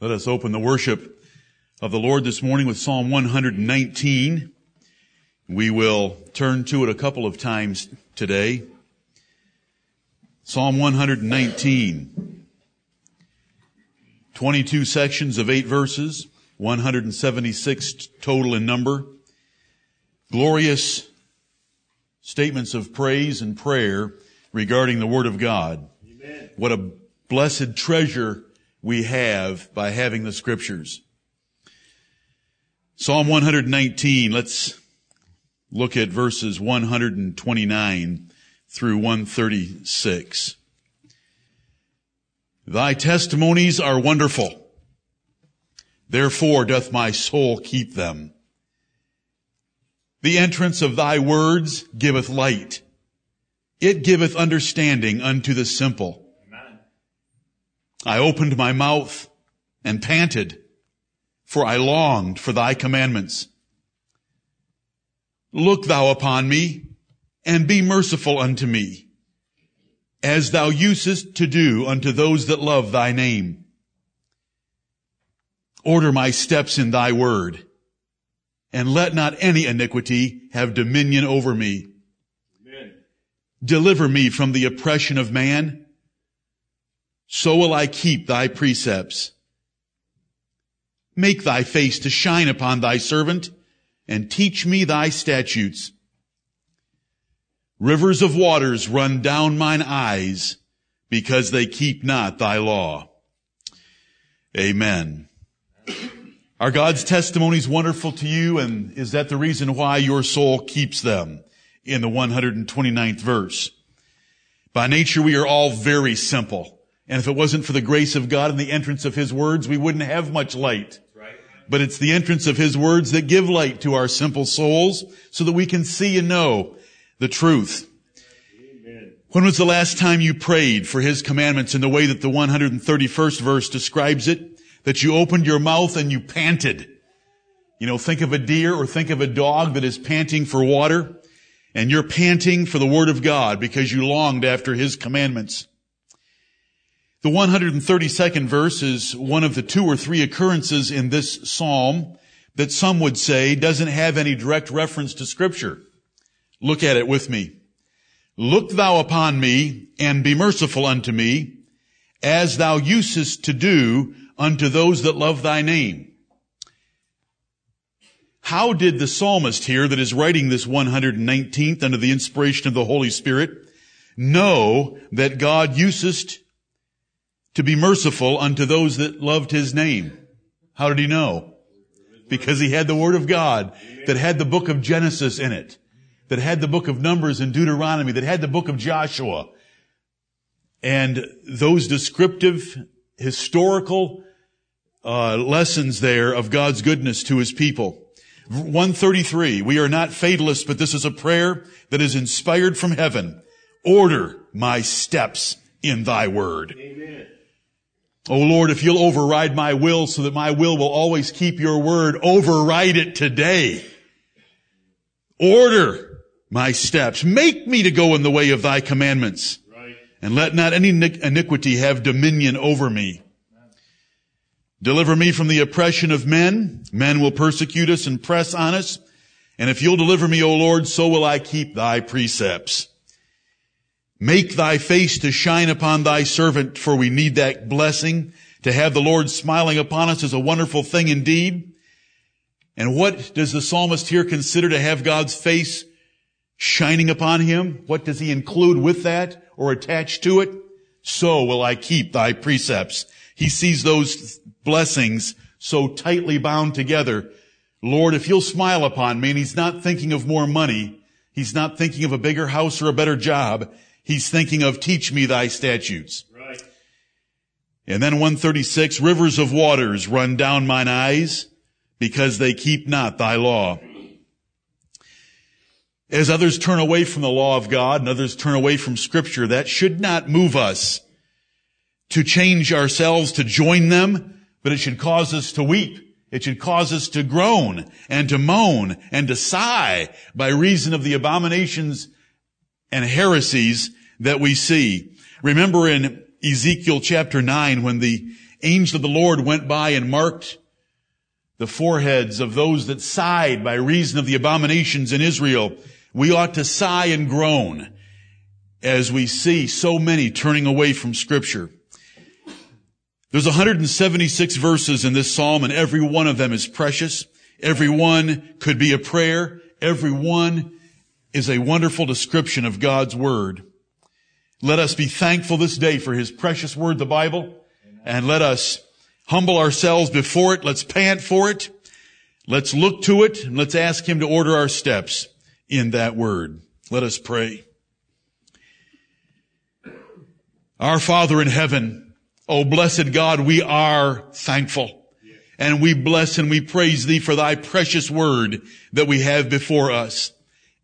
Let 0.00 0.12
us 0.12 0.28
open 0.28 0.52
the 0.52 0.60
worship 0.60 1.20
of 1.82 1.90
the 1.90 1.98
Lord 1.98 2.22
this 2.22 2.40
morning 2.40 2.68
with 2.68 2.78
Psalm 2.78 3.10
119. 3.10 4.52
We 5.48 5.70
will 5.70 6.16
turn 6.32 6.62
to 6.66 6.84
it 6.84 6.88
a 6.88 6.94
couple 6.94 7.26
of 7.26 7.36
times 7.36 7.88
today. 8.14 8.62
Psalm 10.44 10.78
119. 10.78 12.46
22 14.34 14.84
sections 14.84 15.36
of 15.36 15.50
eight 15.50 15.66
verses, 15.66 16.28
176 16.58 18.06
total 18.20 18.54
in 18.54 18.64
number. 18.64 19.04
Glorious 20.30 21.08
statements 22.20 22.72
of 22.72 22.92
praise 22.92 23.42
and 23.42 23.58
prayer 23.58 24.14
regarding 24.52 25.00
the 25.00 25.08
Word 25.08 25.26
of 25.26 25.38
God. 25.38 25.88
Amen. 26.08 26.50
What 26.54 26.70
a 26.70 26.92
blessed 27.28 27.74
treasure 27.74 28.44
we 28.82 29.04
have 29.04 29.72
by 29.74 29.90
having 29.90 30.24
the 30.24 30.32
scriptures. 30.32 31.02
Psalm 32.96 33.28
119, 33.28 34.32
let's 34.32 34.78
look 35.70 35.96
at 35.96 36.08
verses 36.08 36.60
129 36.60 38.30
through 38.68 38.96
136. 38.96 40.56
Thy 42.66 42.94
testimonies 42.94 43.80
are 43.80 44.00
wonderful. 44.00 44.66
Therefore 46.08 46.64
doth 46.64 46.92
my 46.92 47.10
soul 47.10 47.58
keep 47.58 47.94
them. 47.94 48.34
The 50.22 50.38
entrance 50.38 50.82
of 50.82 50.96
thy 50.96 51.18
words 51.18 51.84
giveth 51.96 52.28
light. 52.28 52.82
It 53.80 54.02
giveth 54.02 54.34
understanding 54.34 55.20
unto 55.20 55.54
the 55.54 55.64
simple. 55.64 56.27
I 58.06 58.18
opened 58.18 58.56
my 58.56 58.72
mouth 58.72 59.28
and 59.84 60.02
panted, 60.02 60.62
for 61.44 61.64
I 61.64 61.76
longed 61.76 62.38
for 62.38 62.52
thy 62.52 62.74
commandments. 62.74 63.48
Look 65.52 65.86
thou 65.86 66.10
upon 66.10 66.48
me 66.48 66.84
and 67.44 67.66
be 67.66 67.82
merciful 67.82 68.38
unto 68.38 68.66
me, 68.66 69.08
as 70.22 70.50
thou 70.50 70.68
usest 70.68 71.34
to 71.36 71.46
do 71.46 71.86
unto 71.86 72.12
those 72.12 72.46
that 72.46 72.60
love 72.60 72.92
thy 72.92 73.12
name. 73.12 73.64
Order 75.84 76.12
my 76.12 76.30
steps 76.30 76.78
in 76.78 76.90
thy 76.90 77.12
word, 77.12 77.66
and 78.72 78.92
let 78.92 79.14
not 79.14 79.36
any 79.38 79.64
iniquity 79.64 80.42
have 80.52 80.74
dominion 80.74 81.24
over 81.24 81.54
me. 81.54 81.86
Amen. 82.60 82.94
Deliver 83.64 84.08
me 84.08 84.28
from 84.28 84.52
the 84.52 84.66
oppression 84.66 85.16
of 85.16 85.32
man 85.32 85.86
so 87.28 87.56
will 87.56 87.74
I 87.74 87.86
keep 87.86 88.26
thy 88.26 88.48
precepts. 88.48 89.32
Make 91.14 91.44
thy 91.44 91.62
face 91.62 91.98
to 92.00 92.10
shine 92.10 92.48
upon 92.48 92.80
thy 92.80 92.96
servant 92.96 93.50
and 94.08 94.30
teach 94.30 94.64
me 94.64 94.84
thy 94.84 95.10
statutes. 95.10 95.92
Rivers 97.78 98.22
of 98.22 98.34
waters 98.34 98.88
run 98.88 99.20
down 99.20 99.58
mine 99.58 99.82
eyes 99.82 100.56
because 101.10 101.50
they 101.50 101.66
keep 101.66 102.02
not 102.02 102.38
thy 102.38 102.56
law. 102.56 103.10
Amen. 104.56 105.28
Are 106.58 106.70
God's 106.70 107.04
testimonies 107.04 107.68
wonderful 107.68 108.12
to 108.12 108.26
you 108.26 108.58
and 108.58 108.92
is 108.92 109.12
that 109.12 109.28
the 109.28 109.36
reason 109.36 109.74
why 109.74 109.98
your 109.98 110.22
soul 110.22 110.60
keeps 110.60 111.02
them 111.02 111.44
in 111.84 112.00
the 112.00 112.08
129th 112.08 113.20
verse? 113.20 113.70
By 114.72 114.86
nature 114.86 115.22
we 115.22 115.36
are 115.36 115.46
all 115.46 115.70
very 115.70 116.14
simple. 116.14 116.77
And 117.08 117.18
if 117.18 117.26
it 117.26 117.34
wasn't 117.34 117.64
for 117.64 117.72
the 117.72 117.80
grace 117.80 118.14
of 118.14 118.28
God 118.28 118.50
and 118.50 118.60
the 118.60 118.70
entrance 118.70 119.04
of 119.04 119.14
His 119.14 119.32
words, 119.32 119.66
we 119.66 119.76
wouldn't 119.76 120.04
have 120.04 120.32
much 120.32 120.54
light. 120.54 121.00
But 121.68 121.80
it's 121.82 121.98
the 121.98 122.12
entrance 122.12 122.46
of 122.46 122.56
His 122.56 122.78
words 122.78 123.12
that 123.12 123.26
give 123.26 123.48
light 123.48 123.80
to 123.82 123.94
our 123.94 124.08
simple 124.08 124.46
souls 124.46 125.04
so 125.30 125.44
that 125.44 125.52
we 125.52 125.66
can 125.66 125.84
see 125.84 126.18
and 126.18 126.28
know 126.28 126.76
the 127.18 127.28
truth. 127.28 127.90
Amen. 128.58 129.12
When 129.28 129.44
was 129.44 129.58
the 129.58 129.66
last 129.66 129.98
time 129.98 130.20
you 130.20 130.34
prayed 130.34 130.88
for 130.88 131.00
His 131.00 131.20
commandments 131.20 131.74
in 131.74 131.80
the 131.80 131.88
way 131.88 132.06
that 132.06 132.22
the 132.22 132.30
131st 132.30 133.40
verse 133.40 133.68
describes 133.68 134.28
it? 134.28 134.60
That 134.84 135.02
you 135.02 135.14
opened 135.14 135.46
your 135.46 135.58
mouth 135.58 135.96
and 135.96 136.10
you 136.10 136.20
panted. 136.20 136.88
You 137.78 137.86
know, 137.86 137.98
think 137.98 138.22
of 138.22 138.32
a 138.32 138.38
deer 138.38 138.74
or 138.74 138.86
think 138.86 139.10
of 139.10 139.20
a 139.20 139.26
dog 139.26 139.74
that 139.74 139.84
is 139.84 139.98
panting 139.98 140.46
for 140.46 140.64
water 140.64 141.16
and 141.74 141.90
you're 141.90 142.02
panting 142.02 142.64
for 142.64 142.78
the 142.78 142.86
word 142.86 143.10
of 143.10 143.22
God 143.22 143.60
because 143.60 143.92
you 143.92 144.06
longed 144.06 144.44
after 144.44 144.74
His 144.74 144.96
commandments. 144.96 145.68
The 147.22 147.30
132nd 147.30 148.46
verse 148.46 148.80
is 148.82 149.16
one 149.16 149.42
of 149.42 149.56
the 149.56 149.62
two 149.62 149.84
or 149.84 149.96
three 149.96 150.22
occurrences 150.22 150.92
in 150.92 151.08
this 151.08 151.50
psalm 151.50 152.16
that 152.54 152.70
some 152.70 153.00
would 153.00 153.18
say 153.18 153.56
doesn't 153.56 153.88
have 153.88 154.16
any 154.16 154.36
direct 154.36 154.70
reference 154.70 155.14
to 155.14 155.26
scripture. 155.26 155.82
Look 156.60 156.84
at 156.84 156.96
it 156.96 157.08
with 157.08 157.28
me. 157.28 157.56
Look 158.36 158.70
thou 158.70 159.00
upon 159.00 159.40
me 159.40 159.88
and 159.98 160.22
be 160.22 160.36
merciful 160.36 160.86
unto 160.86 161.10
me 161.10 161.58
as 162.22 162.56
thou 162.56 162.76
usest 162.76 163.44
to 163.46 163.52
do 163.52 164.14
unto 164.38 164.68
those 164.68 165.02
that 165.02 165.16
love 165.16 165.42
thy 165.42 165.62
name. 165.62 166.12
How 168.42 168.72
did 168.72 169.00
the 169.00 169.08
psalmist 169.08 169.64
here 169.64 169.88
that 169.88 169.98
is 169.98 170.14
writing 170.14 170.48
this 170.48 170.66
119th 170.66 171.82
under 171.82 171.96
the 171.96 172.12
inspiration 172.12 172.68
of 172.68 172.74
the 172.74 172.84
Holy 172.84 173.10
Spirit 173.10 173.50
know 174.16 174.98
that 175.10 175.38
God 175.38 175.76
usest 175.76 176.38
to 177.54 177.62
be 177.62 177.74
merciful 177.74 178.38
unto 178.38 178.64
those 178.64 178.96
that 178.96 179.20
loved 179.20 179.50
his 179.50 179.74
name. 179.74 180.16
How 180.74 180.88
did 180.88 180.98
he 180.98 181.06
know? 181.06 181.54
Because 182.28 182.60
he 182.60 182.70
had 182.70 182.86
the 182.86 182.94
word 182.94 183.14
of 183.14 183.26
God 183.26 183.72
that 184.06 184.16
had 184.16 184.38
the 184.38 184.44
book 184.44 184.68
of 184.68 184.80
Genesis 184.80 185.38
in 185.38 185.52
it, 185.52 185.78
that 186.28 186.38
had 186.38 186.60
the 186.60 186.68
book 186.68 186.88
of 186.88 187.00
Numbers 187.00 187.40
and 187.40 187.52
Deuteronomy, 187.52 188.12
that 188.12 188.22
had 188.22 188.40
the 188.40 188.48
book 188.48 188.68
of 188.68 188.76
Joshua. 188.76 189.48
And 190.82 191.26
those 191.44 191.88
descriptive, 191.88 192.76
historical 193.16 194.22
uh, 195.04 195.36
lessons 195.36 196.00
there 196.00 196.32
of 196.32 196.50
God's 196.50 196.82
goodness 196.82 197.22
to 197.24 197.38
his 197.38 197.50
people. 197.50 198.04
133, 198.48 199.62
we 199.62 199.78
are 199.78 199.88
not 199.88 200.10
fatalists, 200.10 200.64
but 200.64 200.78
this 200.78 200.94
is 200.94 201.04
a 201.04 201.10
prayer 201.10 201.64
that 201.90 202.00
is 202.00 202.14
inspired 202.14 202.78
from 202.78 202.92
heaven. 202.92 203.42
Order 203.84 204.40
my 204.52 204.80
steps 204.80 205.56
in 205.82 206.04
thy 206.04 206.28
word. 206.28 206.74
Amen. 206.78 207.26
Oh 208.30 208.40
Lord, 208.40 208.70
if 208.70 208.82
you'll 208.82 208.98
override 208.98 209.56
my 209.56 209.74
will 209.74 210.06
so 210.06 210.22
that 210.22 210.34
my 210.34 210.50
will 210.50 210.76
will 210.76 210.88
always 210.88 211.32
keep 211.32 211.58
your 211.58 211.78
word, 211.78 212.18
override 212.22 212.96
it 212.96 213.14
today. 213.14 213.84
Order 215.40 216.24
my 216.50 216.72
steps. 216.72 217.24
Make 217.24 217.66
me 217.66 217.84
to 217.84 217.90
go 217.90 218.14
in 218.14 218.22
the 218.22 218.30
way 218.30 218.50
of 218.50 218.62
thy 218.62 218.80
commandments. 218.80 219.58
Right. 219.74 219.96
And 220.20 220.34
let 220.34 220.54
not 220.54 220.72
any 220.72 220.90
iniquity 220.90 221.76
have 221.76 222.02
dominion 222.02 222.56
over 222.56 222.90
me. 222.90 223.22
Deliver 224.82 225.16
me 225.16 225.32
from 225.32 225.48
the 225.48 225.60
oppression 225.60 226.10
of 226.10 226.26
men. 226.26 226.84
Men 226.92 227.20
will 227.20 227.32
persecute 227.32 227.90
us 227.90 228.06
and 228.06 228.22
press 228.22 228.54
on 228.54 228.74
us. 228.74 228.98
And 229.58 229.68
if 229.70 229.82
you'll 229.82 229.96
deliver 229.96 230.28
me, 230.28 230.42
O 230.42 230.54
Lord, 230.54 230.86
so 230.86 231.08
will 231.08 231.24
I 231.24 231.38
keep 231.38 231.74
thy 231.74 232.00
precepts. 232.00 232.88
Make 234.20 234.56
thy 234.56 234.78
face 234.78 235.18
to 235.20 235.30
shine 235.30 235.68
upon 235.68 236.02
thy 236.02 236.24
servant, 236.24 236.76
for 236.76 236.96
we 236.96 237.08
need 237.08 237.36
that 237.36 237.68
blessing. 237.68 238.32
To 238.62 238.72
have 238.72 238.92
the 238.92 239.00
Lord 239.00 239.30
smiling 239.30 239.78
upon 239.78 240.08
us 240.08 240.22
is 240.22 240.32
a 240.32 240.38
wonderful 240.40 240.82
thing 240.82 241.08
indeed. 241.08 241.72
And 242.76 242.96
what 242.96 243.32
does 243.34 243.52
the 243.52 243.62
psalmist 243.62 244.08
here 244.08 244.24
consider 244.24 244.68
to 244.68 244.80
have 244.80 245.04
God's 245.04 245.34
face 245.34 245.84
shining 246.56 247.10
upon 247.10 247.40
him? 247.40 247.84
What 247.86 248.04
does 248.04 248.18
he 248.18 248.32
include 248.32 248.78
with 248.78 249.04
that 249.04 249.44
or 249.56 249.70
attach 249.70 250.20
to 250.22 250.40
it? 250.40 250.50
So 251.02 251.44
will 251.44 251.62
I 251.62 251.76
keep 251.76 252.12
thy 252.12 252.32
precepts. 252.32 253.06
He 253.34 253.48
sees 253.48 253.82
those 253.84 254.40
blessings 254.64 255.36
so 255.58 255.88
tightly 255.88 256.38
bound 256.38 256.74
together. 256.74 257.30
Lord, 257.82 258.14
if 258.14 258.28
you'll 258.28 258.40
smile 258.40 258.84
upon 258.84 259.20
me, 259.20 259.30
and 259.30 259.38
he's 259.38 259.56
not 259.56 259.82
thinking 259.82 260.12
of 260.12 260.26
more 260.26 260.46
money, 260.46 261.00
he's 261.32 261.54
not 261.54 261.78
thinking 261.78 262.04
of 262.04 262.12
a 262.12 262.18
bigger 262.18 262.48
house 262.48 262.82
or 262.82 262.88
a 262.88 262.92
better 262.92 263.16
job, 263.16 263.72
He's 264.08 264.30
thinking 264.30 264.62
of 264.62 264.80
teach 264.80 265.12
me 265.12 265.26
thy 265.26 265.48
statutes. 265.48 266.24
Right. 266.34 266.62
And 267.86 268.02
then 268.02 268.14
136, 268.14 269.02
rivers 269.02 269.38
of 269.38 269.52
waters 269.52 270.08
run 270.08 270.34
down 270.34 270.66
mine 270.66 270.88
eyes 270.88 271.44
because 271.98 272.38
they 272.38 272.54
keep 272.54 272.88
not 272.88 273.18
thy 273.18 273.36
law. 273.36 273.78
As 276.08 276.30
others 276.30 276.58
turn 276.58 276.78
away 276.78 277.04
from 277.04 277.20
the 277.20 277.28
law 277.28 277.58
of 277.58 277.68
God 277.68 278.00
and 278.00 278.08
others 278.08 278.34
turn 278.34 278.54
away 278.54 278.78
from 278.78 278.96
scripture, 278.96 279.46
that 279.46 279.68
should 279.68 280.00
not 280.00 280.26
move 280.26 280.56
us 280.56 281.02
to 282.08 282.24
change 282.24 282.72
ourselves 282.72 283.30
to 283.32 283.44
join 283.44 283.90
them, 283.90 284.42
but 284.62 284.72
it 284.72 284.78
should 284.78 284.98
cause 284.98 285.34
us 285.34 285.52
to 285.52 285.62
weep. 285.62 286.16
It 286.30 286.44
should 286.44 286.58
cause 286.58 286.94
us 286.94 287.10
to 287.10 287.22
groan 287.22 287.92
and 288.08 288.26
to 288.30 288.38
moan 288.38 288.96
and 289.12 289.28
to 289.28 289.36
sigh 289.36 290.08
by 290.34 290.48
reason 290.48 290.94
of 290.94 291.04
the 291.04 291.12
abominations 291.12 292.08
and 292.90 293.04
heresies 293.04 293.90
that 294.20 294.40
we 294.40 294.54
see. 294.54 295.16
Remember 295.42 295.88
in 295.88 296.24
Ezekiel 296.42 297.00
chapter 297.00 297.42
9 297.42 297.82
when 297.82 297.98
the 297.98 298.32
angel 298.62 298.96
of 298.96 299.02
the 299.02 299.08
Lord 299.08 299.40
went 299.40 299.68
by 299.68 299.90
and 299.90 300.10
marked 300.10 300.58
the 301.58 301.66
foreheads 301.66 302.40
of 302.40 302.54
those 302.54 302.86
that 302.86 303.00
sighed 303.00 303.64
by 303.64 303.74
reason 303.74 304.18
of 304.18 304.26
the 304.26 304.34
abominations 304.34 305.12
in 305.12 305.20
Israel, 305.20 305.76
we 306.12 306.32
ought 306.32 306.54
to 306.54 306.64
sigh 306.64 307.06
and 307.06 307.28
groan 307.28 307.92
as 308.82 309.10
we 309.10 309.26
see 309.26 309.66
so 309.66 309.98
many 309.98 310.30
turning 310.30 310.66
away 310.66 310.92
from 310.92 311.14
scripture. 311.14 311.70
There's 313.30 313.46
176 313.46 314.56
verses 314.56 315.04
in 315.04 315.12
this 315.12 315.34
psalm 315.34 315.64
and 315.64 315.72
every 315.72 316.00
one 316.00 316.26
of 316.26 316.38
them 316.38 316.52
is 316.52 316.66
precious. 316.66 317.26
Every 317.60 317.88
one 317.88 318.54
could 318.60 318.78
be 318.78 318.92
a 318.92 318.98
prayer. 318.98 319.60
Every 319.82 320.12
one 320.12 320.78
is 321.32 321.50
a 321.50 321.58
wonderful 321.58 322.06
description 322.06 322.64
of 322.64 322.80
God's 322.80 323.14
word. 323.14 323.64
Let 324.60 324.80
us 324.80 324.96
be 324.96 325.06
thankful 325.06 325.56
this 325.56 325.78
day 325.78 325.98
for 325.98 326.14
his 326.14 326.32
precious 326.32 326.76
word, 326.76 326.98
the 326.98 327.06
Bible, 327.06 327.54
and 328.04 328.26
let 328.26 328.42
us 328.42 328.80
humble 329.28 329.56
ourselves 329.56 330.10
before 330.10 330.52
it. 330.52 330.64
Let's 330.64 330.82
pant 330.82 331.20
for 331.20 331.48
it. 331.48 331.70
Let's 332.48 332.74
look 332.74 333.02
to 333.02 333.22
it 333.22 333.44
and 333.44 333.56
let's 333.56 333.76
ask 333.76 334.04
him 334.04 334.18
to 334.18 334.26
order 334.26 334.56
our 334.56 334.68
steps 334.68 335.28
in 335.68 335.92
that 335.92 336.16
word. 336.16 336.60
Let 336.90 337.04
us 337.04 337.18
pray. 337.18 337.66
Our 340.80 340.98
Father 340.98 341.40
in 341.40 341.48
heaven, 341.48 342.14
oh 342.48 342.64
blessed 342.64 343.12
God, 343.12 343.38
we 343.38 343.62
are 343.62 344.24
thankful. 344.32 345.06
And 345.56 345.80
we 345.80 345.94
bless 345.94 346.38
and 346.38 346.50
we 346.50 346.62
praise 346.62 347.06
thee 347.06 347.20
for 347.20 347.36
thy 347.36 347.54
precious 347.54 348.10
word 348.10 348.62
that 348.92 349.06
we 349.06 349.20
have 349.20 349.48
before 349.48 349.92
us. 349.92 350.32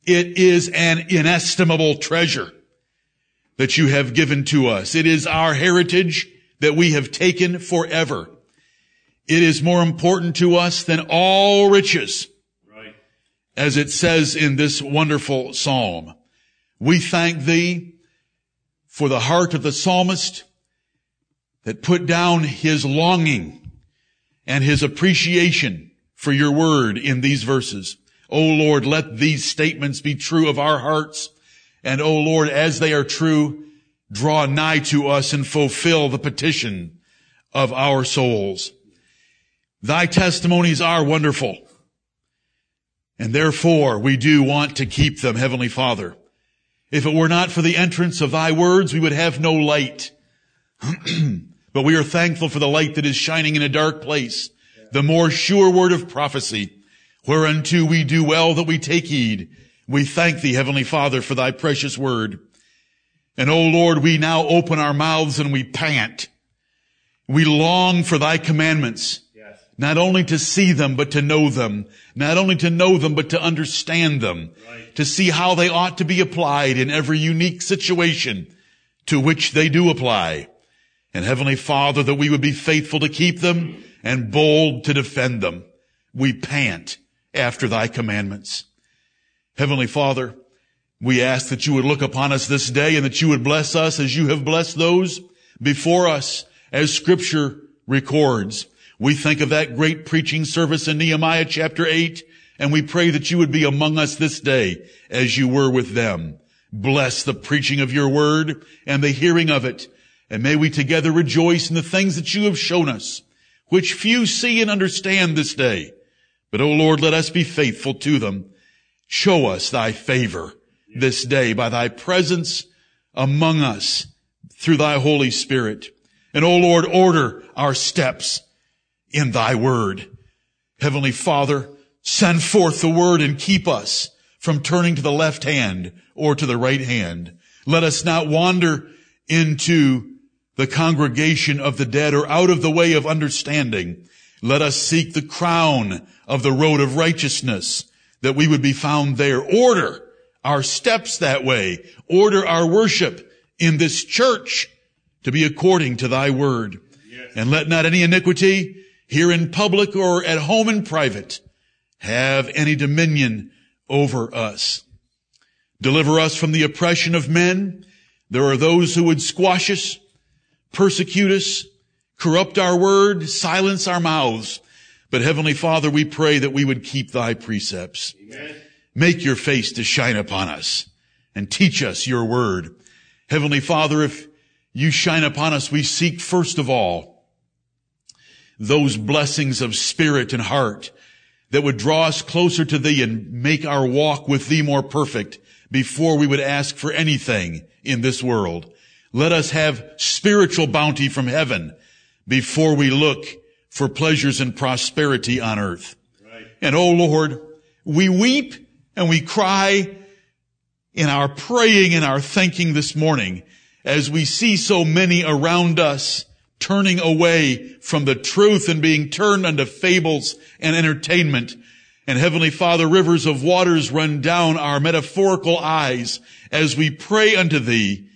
It 0.05 0.39
is 0.39 0.69
an 0.69 1.07
inestimable 1.09 1.97
treasure 1.97 2.53
that 3.57 3.77
you 3.77 3.89
have 3.89 4.15
given 4.15 4.45
to 4.45 4.69
us. 4.69 4.95
It 4.95 5.07
is 5.07 5.27
our 5.27 5.55
heritage 5.55 6.29
that 6.61 6.75
we 6.75 6.93
have 6.93 7.11
taken 7.11 7.59
forever. 7.59 8.31
It 9.27 9.43
is 9.43 9.63
more 9.63 9.83
important 9.83 10.37
to 10.37 10.57
us 10.57 10.85
than 10.85 11.07
all 11.09 11.71
riches. 11.71 12.29
Right. 12.71 12.95
As 13.57 13.77
it 13.77 13.91
says 13.91 14.37
in 14.37 14.57
this 14.57 14.83
wonderful 14.83 15.53
psalm. 15.53 16.15
We 16.79 16.99
thank 16.99 17.45
thee 17.45 17.95
for 18.87 19.09
the 19.09 19.21
heart 19.21 19.55
of 19.55 19.63
the 19.63 19.73
psalmist 19.73 20.45
that 21.65 21.83
put 21.83 22.07
down 22.07 22.45
his 22.45 22.85
longing 22.85 23.73
and 24.47 24.63
his 24.63 24.83
appreciation 24.83 25.91
for 26.15 26.33
your 26.33 26.53
word 26.53 26.99
in 26.99 27.21
these 27.21 27.43
verses. 27.43 27.97
O 28.29 28.41
Lord, 28.41 28.85
let 28.85 29.17
these 29.17 29.45
statements 29.45 30.01
be 30.01 30.15
true 30.15 30.49
of 30.49 30.59
our 30.59 30.79
hearts. 30.79 31.31
And 31.85 32.01
O 32.01 32.17
Lord, 32.17 32.49
as 32.49 32.81
they 32.81 32.93
are 32.95 33.05
true, 33.05 33.67
draw 34.11 34.47
nigh 34.47 34.79
to 34.81 35.09
us 35.09 35.33
and 35.33 35.47
fulfill 35.47 36.09
the 36.09 36.19
petition 36.19 36.99
of 37.53 37.73
our 37.73 38.05
souls. 38.05 38.73
Thy 39.83 40.07
testimonies 40.07 40.81
are 40.81 41.05
wonderful. 41.05 41.59
And 43.19 43.33
therefore 43.33 43.99
we 43.99 44.17
do 44.17 44.43
want 44.43 44.77
to 44.79 44.87
keep 44.87 45.21
them, 45.21 45.37
Heavenly 45.37 45.69
Father. 45.69 46.17
If 46.91 47.07
it 47.07 47.15
were 47.15 47.29
not 47.29 47.51
for 47.51 47.61
the 47.61 47.77
entrance 47.77 48.21
of 48.21 48.31
thy 48.31 48.53
words, 48.53 48.95
we 48.95 49.01
would 49.01 49.13
have 49.13 49.41
no 49.41 49.53
light. 49.53 50.11
but 51.73 51.85
we 51.85 51.97
are 51.97 52.03
thankful 52.03 52.49
for 52.49 52.59
the 52.59 52.69
light 52.69 52.95
that 52.95 53.07
is 53.07 53.17
shining 53.17 53.57
in 53.57 53.63
a 53.63 53.69
dark 53.69 54.01
place, 54.01 54.49
the 54.93 55.03
more 55.03 55.31
sure 55.31 55.71
word 55.71 55.93
of 55.93 56.09
prophecy, 56.09 56.83
whereunto 57.27 57.85
we 57.85 58.05
do 58.05 58.25
well 58.25 58.55
that 58.55 58.67
we 58.67 58.79
take 58.79 59.07
heed. 59.07 59.49
We 59.87 60.05
thank 60.05 60.41
thee, 60.41 60.55
Heavenly 60.55 60.85
Father, 60.85 61.21
for 61.21 61.35
thy 61.35 61.51
precious 61.51 61.99
word. 61.99 62.39
And 63.37 63.51
O 63.51 63.61
Lord, 63.69 63.99
we 63.99 64.19
now 64.19 64.47
open 64.47 64.79
our 64.79 64.95
mouths 64.95 65.39
and 65.39 65.53
we 65.53 65.65
pant. 65.65 66.29
We 67.27 67.45
long 67.45 68.03
for 68.03 68.19
thy 68.19 68.39
commandments. 68.39 69.21
Not 69.77 69.99
only 69.99 70.23
to 70.25 70.39
see 70.39 70.73
them, 70.73 70.95
but 70.95 71.11
to 71.13 71.23
know 71.23 71.51
them. 71.51 71.87
Not 72.15 72.39
only 72.39 72.57
to 72.57 72.71
know 72.71 72.97
them, 72.97 73.15
but 73.15 73.31
to 73.31 73.43
understand 73.43 74.21
them. 74.21 74.53
Right. 74.69 74.95
To 74.95 75.05
see 75.05 75.31
how 75.31 75.55
they 75.55 75.69
ought 75.69 75.99
to 75.99 76.05
be 76.05 76.21
applied 76.21 76.79
in 76.79 76.91
every 76.91 77.19
unique 77.19 77.61
situation 77.61 78.55
to 79.07 79.19
which 79.19 79.53
they 79.53 79.69
do 79.69 79.91
apply. 79.91 80.49
And 81.13 81.25
Heavenly 81.25 81.57
Father, 81.57 82.03
that 82.03 82.15
we 82.15 82.31
would 82.31 82.41
be 82.41 82.53
faithful 82.53 83.01
to 83.01 83.09
keep 83.09 83.41
them 83.41 83.83
and 84.03 84.31
bold 84.31 84.85
to 84.85 84.95
defend 84.95 85.41
them. 85.41 85.65
We 86.15 86.33
pant 86.33 86.99
after 87.33 87.67
thy 87.67 87.89
commandments. 87.89 88.65
Heavenly 89.57 89.87
Father, 89.87 90.35
we 91.01 91.23
ask 91.23 91.49
that 91.49 91.65
you 91.65 91.75
would 91.75 91.85
look 91.85 92.03
upon 92.03 92.33
us 92.33 92.49
this 92.49 92.71
day 92.71 92.97
and 92.97 93.05
that 93.05 93.21
you 93.21 93.29
would 93.29 93.45
bless 93.45 93.77
us 93.77 94.01
as 94.01 94.17
you 94.17 94.29
have 94.29 94.45
blessed 94.45 94.77
those 94.77 95.21
before 95.63 96.09
us 96.09 96.45
as 96.73 96.93
scripture 96.93 97.61
records. 97.87 98.67
We 98.99 99.15
think 99.15 99.41
of 99.41 99.51
that 99.51 99.77
great 99.77 100.07
preaching 100.07 100.45
service 100.45 100.89
in 100.89 100.99
Nehemiah 100.99 101.45
chapter 101.45 101.87
8, 101.87 102.25
and 102.59 102.73
we 102.73 102.83
pray 102.83 103.11
that 103.11 103.31
you 103.31 103.39
would 103.39 103.53
be 103.53 103.63
among 103.63 103.97
us 103.97 104.17
this 104.17 104.41
day 104.41 104.89
as 105.09 105.39
you 105.39 105.47
were 105.47 105.71
with 105.71 105.95
them. 105.95 106.39
Bless 106.73 107.23
the 107.23 107.35
preaching 107.35 107.81
of 107.81 107.93
your 107.93 108.09
word 108.09 108.65
and 108.87 109.05
the 109.05 109.11
hearing 109.11 109.51
of 109.51 109.65
it, 109.65 109.87
and 110.29 110.43
may 110.43 110.57
we 110.57 110.69
together 110.69 111.13
rejoice 111.13 111.69
in 111.69 111.77
the 111.77 111.83
things 111.83 112.17
that 112.17 112.35
you 112.35 112.45
have 112.45 112.59
shown 112.59 112.89
us, 112.89 113.23
which 113.69 113.95
few 113.95 114.27
see 114.27 114.61
and 114.61 114.71
understand 114.71 115.37
this 115.37 115.55
day. 115.55 115.93
But, 116.51 116.61
O 116.61 116.71
Lord, 116.71 117.01
let 117.01 117.15
us 117.15 117.31
be 117.31 117.45
faithful 117.45 117.95
to 117.95 118.19
them. 118.19 118.51
Show 119.07 119.47
us 119.47 119.71
thy 119.71 119.93
favor 119.93 120.55
this 120.95 121.25
day 121.25 121.53
by 121.53 121.69
thy 121.69 121.89
presence 121.89 122.65
among 123.15 123.61
us 123.61 124.07
through 124.59 124.77
thy 124.77 124.99
Holy 124.99 125.31
Spirit. 125.31 125.89
And, 126.33 126.45
O 126.45 126.57
Lord, 126.57 126.85
order 126.87 127.45
our 127.57 127.75
steps 127.75 128.41
in 129.11 129.31
thy 129.31 129.55
word. 129.55 130.09
Heavenly 130.81 131.13
Father, 131.13 131.71
send 132.03 132.43
forth 132.43 132.81
the 132.81 132.89
word 132.89 133.21
and 133.21 133.39
keep 133.39 133.69
us 133.69 134.11
from 134.39 134.63
turning 134.63 134.95
to 134.97 135.03
the 135.03 135.13
left 135.13 135.45
hand 135.45 135.93
or 136.15 136.35
to 136.35 136.47
the 136.47 136.57
right 136.57 136.81
hand. 136.81 137.39
Let 137.67 137.85
us 137.85 138.05
not 138.05 138.29
wander 138.29 138.89
into 139.29 140.11
the 140.57 140.67
congregation 140.67 141.61
of 141.61 141.79
the 141.79 141.87
dead 141.87 142.15
or 142.15 142.29
out 142.29 142.51
of 142.51 142.63
the 142.63 142.71
way 142.71 142.93
of 142.93 143.07
understanding. 143.07 144.07
Let 144.43 144.61
us 144.61 144.77
seek 144.77 145.15
the 145.15 145.23
crown 145.23 146.07
of 146.29 146.43
the 146.43 146.53
road 146.53 146.81
of 146.81 146.97
righteousness 146.97 147.85
that 148.25 148.35
we 148.35 148.49
would 148.49 148.63
be 148.63 148.73
found 148.73 149.19
there. 149.19 149.41
Order 149.41 150.03
our 150.43 150.63
steps 150.63 151.19
that 151.19 151.45
way. 151.45 151.85
Order 152.09 152.47
our 152.47 152.67
worship 152.67 153.31
in 153.59 153.77
this 153.77 154.03
church 154.03 154.67
to 155.25 155.31
be 155.31 155.45
according 155.45 155.99
to 155.99 156.09
thy 156.09 156.31
word. 156.31 156.81
Yes. 157.09 157.33
And 157.37 157.51
let 157.51 157.69
not 157.69 157.85
any 157.87 158.03
iniquity 158.03 158.85
here 159.07 159.31
in 159.31 159.51
public 159.51 159.95
or 159.95 160.25
at 160.25 160.39
home 160.39 160.71
in 160.71 160.85
private, 160.85 161.41
have 161.99 162.51
any 162.55 162.75
dominion 162.75 163.51
over 163.91 164.35
us. 164.35 164.83
Deliver 165.83 166.19
us 166.19 166.35
from 166.35 166.53
the 166.53 166.63
oppression 166.63 167.15
of 167.15 167.29
men. 167.29 167.85
There 168.31 168.45
are 168.45 168.57
those 168.57 168.95
who 168.95 169.05
would 169.05 169.21
squash 169.21 169.71
us, 169.71 169.99
persecute 170.73 171.31
us, 171.31 171.67
corrupt 172.19 172.59
our 172.59 172.77
word, 172.77 173.29
silence 173.29 173.87
our 173.87 174.01
mouths. 174.01 174.61
But 175.15 175.23
Heavenly 175.23 175.55
Father, 175.55 175.91
we 175.91 176.05
pray 176.05 176.41
that 176.41 176.53
we 176.53 176.65
would 176.65 176.83
keep 176.83 177.13
thy 177.13 177.35
precepts. 177.35 178.17
Amen. 178.21 178.57
Make 178.97 179.23
your 179.23 179.37
face 179.37 179.71
to 179.75 179.85
shine 179.85 180.17
upon 180.17 180.49
us 180.49 180.91
and 181.37 181.49
teach 181.49 181.85
us 181.85 182.09
your 182.09 182.25
word. 182.25 182.75
Heavenly 183.31 183.61
Father, 183.61 184.03
if 184.03 184.27
you 184.73 184.91
shine 184.91 185.23
upon 185.23 185.53
us, 185.53 185.71
we 185.71 185.85
seek 185.85 186.21
first 186.21 186.59
of 186.59 186.69
all 186.69 187.29
those 188.59 188.97
blessings 188.97 189.63
of 189.63 189.77
spirit 189.77 190.33
and 190.33 190.43
heart 190.43 190.91
that 191.51 191.63
would 191.63 191.77
draw 191.77 192.07
us 192.07 192.21
closer 192.21 192.65
to 192.65 192.79
thee 192.81 193.01
and 193.01 193.33
make 193.33 193.65
our 193.65 193.87
walk 193.87 194.27
with 194.27 194.49
thee 194.49 194.63
more 194.63 194.83
perfect 194.83 195.39
before 195.71 196.19
we 196.19 196.27
would 196.27 196.41
ask 196.41 196.75
for 196.75 196.91
anything 196.91 197.63
in 197.85 198.01
this 198.01 198.21
world. 198.21 198.73
Let 199.13 199.31
us 199.31 199.53
have 199.53 199.93
spiritual 199.97 200.67
bounty 200.67 201.09
from 201.09 201.29
heaven 201.29 201.73
before 202.27 202.75
we 202.75 202.91
look 202.91 203.25
for 203.75 203.89
pleasures 203.89 204.41
and 204.41 204.55
prosperity 204.55 205.41
on 205.41 205.59
earth. 205.59 205.97
Right. 206.25 206.47
And 206.63 206.77
oh 206.77 206.93
Lord, 206.93 207.45
we 207.85 208.09
weep 208.09 208.55
and 208.95 209.09
we 209.09 209.21
cry 209.21 209.97
in 210.93 211.09
our 211.09 211.29
praying 211.29 211.93
and 211.93 212.05
our 212.05 212.21
thanking 212.21 212.73
this 212.73 212.95
morning 212.95 213.43
as 213.85 214.09
we 214.09 214.27
see 214.27 214.57
so 214.57 214.85
many 214.85 215.25
around 215.25 215.81
us 215.81 216.25
turning 216.61 217.01
away 217.01 217.69
from 217.81 218.05
the 218.05 218.15
truth 218.15 218.69
and 218.69 218.81
being 218.81 219.11
turned 219.11 219.45
unto 219.45 219.65
fables 219.65 220.37
and 220.61 220.77
entertainment. 220.77 221.57
And 222.07 222.17
Heavenly 222.17 222.51
Father, 222.51 222.87
rivers 222.87 223.27
of 223.27 223.43
waters 223.43 223.91
run 223.91 224.21
down 224.21 224.57
our 224.57 224.79
metaphorical 224.79 225.59
eyes 225.59 226.21
as 226.53 226.77
we 226.77 226.91
pray 226.91 227.35
unto 227.35 227.59
Thee 227.59 228.09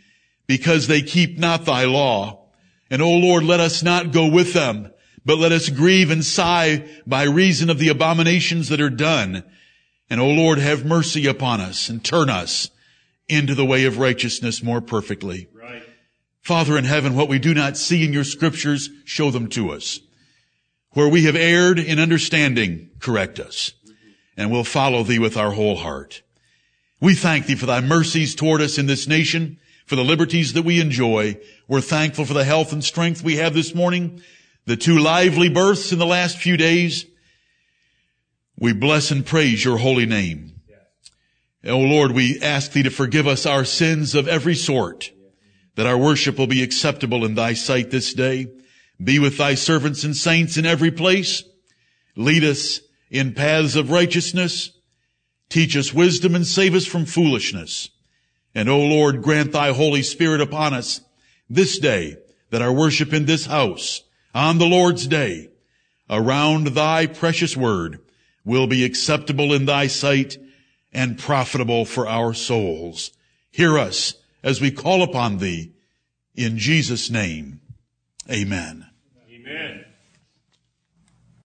because 0.46 0.86
they 0.86 1.02
keep 1.02 1.36
not 1.36 1.64
Thy 1.64 1.84
law. 1.84 2.44
And 2.90 3.02
O 3.02 3.10
Lord, 3.10 3.42
let 3.42 3.58
us 3.58 3.82
not 3.82 4.12
go 4.12 4.28
with 4.28 4.52
them, 4.52 4.92
but 5.28 5.36
let 5.36 5.52
us 5.52 5.68
grieve 5.68 6.10
and 6.10 6.24
sigh 6.24 6.88
by 7.06 7.24
reason 7.24 7.68
of 7.68 7.78
the 7.78 7.90
abominations 7.90 8.70
that 8.70 8.80
are 8.80 8.88
done. 8.88 9.44
And 10.08 10.22
O 10.22 10.26
Lord, 10.26 10.58
have 10.58 10.86
mercy 10.86 11.26
upon 11.26 11.60
us 11.60 11.90
and 11.90 12.02
turn 12.02 12.30
us 12.30 12.70
into 13.28 13.54
the 13.54 13.66
way 13.66 13.84
of 13.84 13.98
righteousness 13.98 14.62
more 14.62 14.80
perfectly. 14.80 15.48
Father 16.40 16.78
in 16.78 16.84
heaven, 16.86 17.14
what 17.14 17.28
we 17.28 17.38
do 17.38 17.52
not 17.52 17.76
see 17.76 18.06
in 18.06 18.14
your 18.14 18.24
scriptures, 18.24 18.88
show 19.04 19.30
them 19.30 19.48
to 19.48 19.70
us. 19.70 20.00
Where 20.92 21.10
we 21.10 21.24
have 21.24 21.36
erred 21.36 21.78
in 21.78 21.98
understanding, 21.98 22.88
correct 22.98 23.38
us. 23.38 23.72
And 24.34 24.50
we'll 24.50 24.64
follow 24.64 25.02
thee 25.02 25.18
with 25.18 25.36
our 25.36 25.50
whole 25.50 25.76
heart. 25.76 26.22
We 27.02 27.14
thank 27.14 27.44
thee 27.44 27.54
for 27.54 27.66
thy 27.66 27.82
mercies 27.82 28.34
toward 28.34 28.62
us 28.62 28.78
in 28.78 28.86
this 28.86 29.06
nation, 29.06 29.58
for 29.84 29.94
the 29.94 30.04
liberties 30.04 30.54
that 30.54 30.64
we 30.64 30.80
enjoy. 30.80 31.38
We're 31.68 31.82
thankful 31.82 32.24
for 32.24 32.32
the 32.32 32.44
health 32.44 32.72
and 32.72 32.82
strength 32.82 33.22
we 33.22 33.36
have 33.36 33.52
this 33.52 33.74
morning, 33.74 34.22
the 34.68 34.76
two 34.76 34.98
lively 34.98 35.48
births 35.48 35.92
in 35.92 35.98
the 35.98 36.04
last 36.04 36.36
few 36.36 36.58
days. 36.58 37.06
We 38.58 38.74
bless 38.74 39.10
and 39.10 39.24
praise 39.24 39.64
your 39.64 39.78
holy 39.78 40.04
name. 40.04 40.60
Oh 41.64 41.78
Lord, 41.78 42.12
we 42.12 42.38
ask 42.42 42.72
thee 42.72 42.82
to 42.82 42.90
forgive 42.90 43.26
us 43.26 43.46
our 43.46 43.64
sins 43.64 44.14
of 44.14 44.28
every 44.28 44.54
sort, 44.54 45.10
that 45.76 45.86
our 45.86 45.96
worship 45.96 46.36
will 46.36 46.46
be 46.46 46.62
acceptable 46.62 47.24
in 47.24 47.34
thy 47.34 47.54
sight 47.54 47.90
this 47.90 48.12
day. 48.12 48.48
Be 49.02 49.18
with 49.18 49.38
thy 49.38 49.54
servants 49.54 50.04
and 50.04 50.14
saints 50.14 50.58
in 50.58 50.66
every 50.66 50.90
place. 50.90 51.42
Lead 52.14 52.44
us 52.44 52.80
in 53.10 53.32
paths 53.32 53.74
of 53.74 53.90
righteousness. 53.90 54.72
Teach 55.48 55.78
us 55.78 55.94
wisdom 55.94 56.34
and 56.34 56.46
save 56.46 56.74
us 56.74 56.84
from 56.84 57.06
foolishness. 57.06 57.88
And 58.54 58.68
O 58.68 58.80
Lord, 58.80 59.22
grant 59.22 59.52
thy 59.52 59.72
Holy 59.72 60.02
Spirit 60.02 60.42
upon 60.42 60.74
us 60.74 61.00
this 61.48 61.78
day 61.78 62.18
that 62.50 62.60
our 62.60 62.72
worship 62.72 63.14
in 63.14 63.24
this 63.24 63.46
house 63.46 64.02
on 64.34 64.58
the 64.58 64.66
Lord's 64.66 65.06
day 65.06 65.48
around 66.10 66.68
thy 66.68 67.06
precious 67.06 67.56
word 67.56 68.00
will 68.44 68.66
be 68.66 68.84
acceptable 68.84 69.52
in 69.52 69.66
thy 69.66 69.86
sight 69.86 70.38
and 70.92 71.18
profitable 71.18 71.84
for 71.84 72.08
our 72.08 72.32
souls. 72.32 73.12
Hear 73.50 73.78
us 73.78 74.14
as 74.42 74.60
we 74.60 74.70
call 74.70 75.02
upon 75.02 75.38
thee 75.38 75.72
in 76.34 76.58
Jesus 76.58 77.10
name. 77.10 77.60
Amen. 78.30 78.87